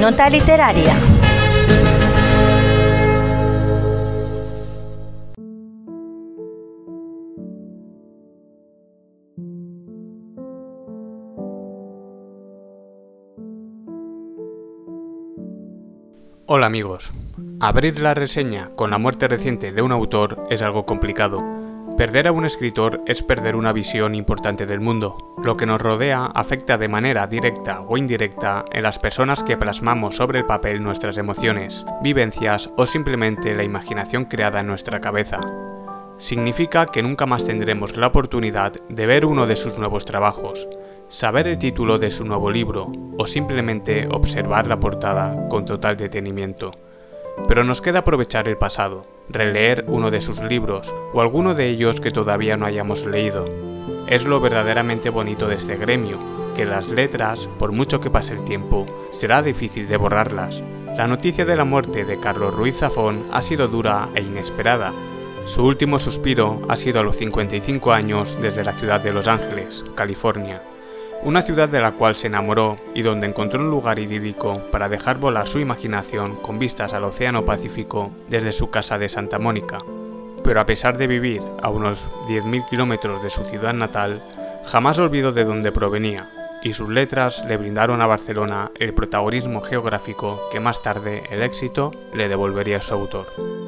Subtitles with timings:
[0.00, 0.94] Nota literaria.
[16.46, 17.12] Hola amigos.
[17.60, 21.69] Abrir la reseña con la muerte reciente de un autor es algo complicado.
[22.00, 25.34] Perder a un escritor es perder una visión importante del mundo.
[25.44, 30.16] Lo que nos rodea afecta de manera directa o indirecta en las personas que plasmamos
[30.16, 35.40] sobre el papel nuestras emociones, vivencias o simplemente la imaginación creada en nuestra cabeza.
[36.16, 40.70] Significa que nunca más tendremos la oportunidad de ver uno de sus nuevos trabajos,
[41.08, 46.72] saber el título de su nuevo libro o simplemente observar la portada con total detenimiento.
[47.48, 52.00] Pero nos queda aprovechar el pasado, releer uno de sus libros o alguno de ellos
[52.00, 53.44] que todavía no hayamos leído.
[54.06, 56.18] Es lo verdaderamente bonito de este gremio,
[56.54, 60.62] que las letras, por mucho que pase el tiempo, será difícil de borrarlas.
[60.96, 64.92] La noticia de la muerte de Carlos Ruiz Zafón ha sido dura e inesperada.
[65.44, 69.84] Su último suspiro ha sido a los 55 años desde la ciudad de Los Ángeles,
[69.94, 70.62] California
[71.22, 75.18] una ciudad de la cual se enamoró y donde encontró un lugar idílico para dejar
[75.18, 79.80] volar su imaginación con vistas al Océano Pacífico desde su casa de Santa Mónica.
[80.42, 84.22] Pero a pesar de vivir a unos 10.000 kilómetros de su ciudad natal,
[84.64, 86.30] jamás olvidó de dónde provenía,
[86.62, 91.90] y sus letras le brindaron a Barcelona el protagonismo geográfico que más tarde el éxito
[92.14, 93.59] le devolvería a su autor.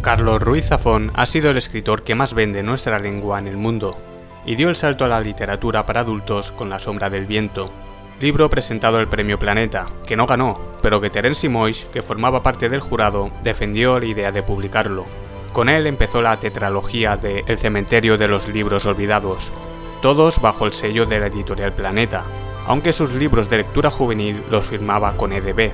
[0.00, 3.98] Carlos Ruiz Zafón ha sido el escritor que más vende nuestra lengua en el mundo,
[4.46, 7.68] y dio el salto a la literatura para adultos con La sombra del viento,
[8.20, 12.68] libro presentado al Premio Planeta, que no ganó, pero que Terence Moix, que formaba parte
[12.68, 15.04] del jurado, defendió la idea de publicarlo.
[15.52, 19.52] Con él empezó la tetralogía de El cementerio de los libros olvidados,
[20.00, 22.24] todos bajo el sello de la editorial Planeta,
[22.66, 25.72] aunque sus libros de lectura juvenil los firmaba con EDB,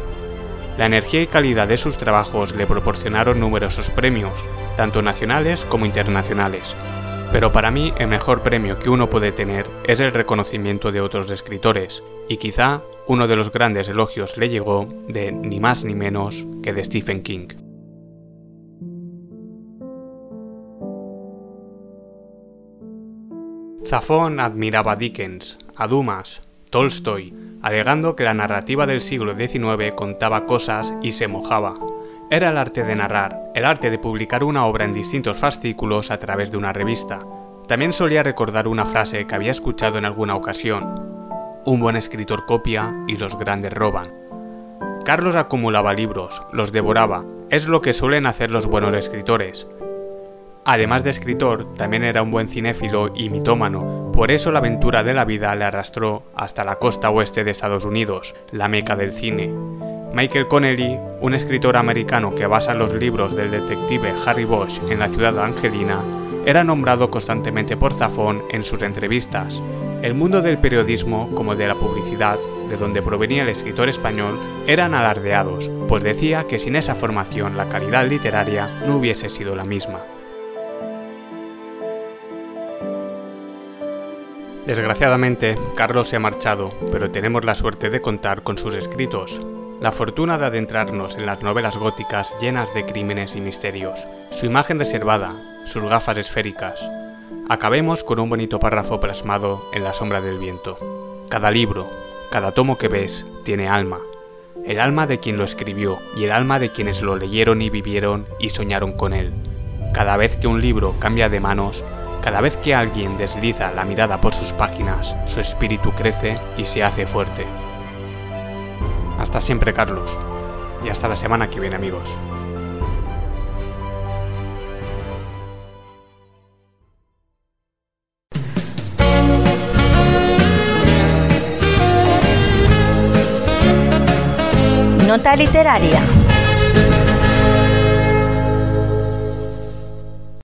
[0.77, 6.77] la energía y calidad de sus trabajos le proporcionaron numerosos premios, tanto nacionales como internacionales.
[7.33, 11.31] Pero para mí el mejor premio que uno puede tener es el reconocimiento de otros
[11.31, 16.47] escritores, y quizá uno de los grandes elogios le llegó de ni más ni menos
[16.63, 17.49] que de Stephen King.
[23.87, 27.35] Zafón admiraba a Dickens, a Dumas, Tolstoy,
[27.65, 31.73] alegando que la narrativa del siglo XIX contaba cosas y se mojaba.
[32.31, 36.19] Era el arte de narrar, el arte de publicar una obra en distintos fascículos a
[36.19, 37.21] través de una revista.
[37.67, 40.85] También solía recordar una frase que había escuchado en alguna ocasión.
[41.65, 44.13] Un buen escritor copia y los grandes roban.
[45.07, 49.67] Carlos acumulaba libros, los devoraba, es lo que suelen hacer los buenos escritores,
[50.67, 55.13] Además de escritor, también era un buen cinéfilo y mitómano, por eso la aventura de
[55.13, 59.53] la vida le arrastró hasta la costa oeste de Estados Unidos, la meca del cine.
[60.15, 65.09] Michael Connelly, un escritor americano que basa los libros del detective Harry Bosch en la
[65.11, 66.01] ciudad angelina,
[66.47, 69.63] era nombrado constantemente por Zafón en sus entrevistas.
[70.01, 72.39] El mundo del periodismo, como el de la publicidad,
[72.69, 77.69] de donde provenía el escritor español, eran alardeados, pues decía que sin esa formación la
[77.69, 80.01] calidad literaria no hubiese sido la misma.
[84.67, 89.43] Desgraciadamente, Carlos se ha marchado, pero tenemos la suerte de contar con sus escritos.
[89.81, 94.79] La fortuna de adentrarnos en las novelas góticas llenas de crímenes y misterios, su imagen
[94.79, 95.35] reservada,
[95.67, 96.91] sus gafas esféricas.
[97.51, 100.79] Acabemos con un bonito párrafo plasmado en la sombra del viento.
[101.29, 101.87] Cada libro,
[102.31, 103.99] cada tomo que ves, tiene alma.
[104.65, 108.27] El alma de quien lo escribió y el alma de quienes lo leyeron y vivieron
[108.39, 109.35] y soñaron con él.
[109.93, 111.85] Cada vez que un libro cambia de manos,
[112.25, 116.83] cada vez que alguien desliza la mirada por sus páginas, su espíritu crece y se
[116.83, 117.45] hace fuerte.
[119.19, 120.19] Hasta siempre, Carlos.
[120.83, 122.19] Y hasta la semana que viene, amigos.
[135.07, 136.01] Nota literaria.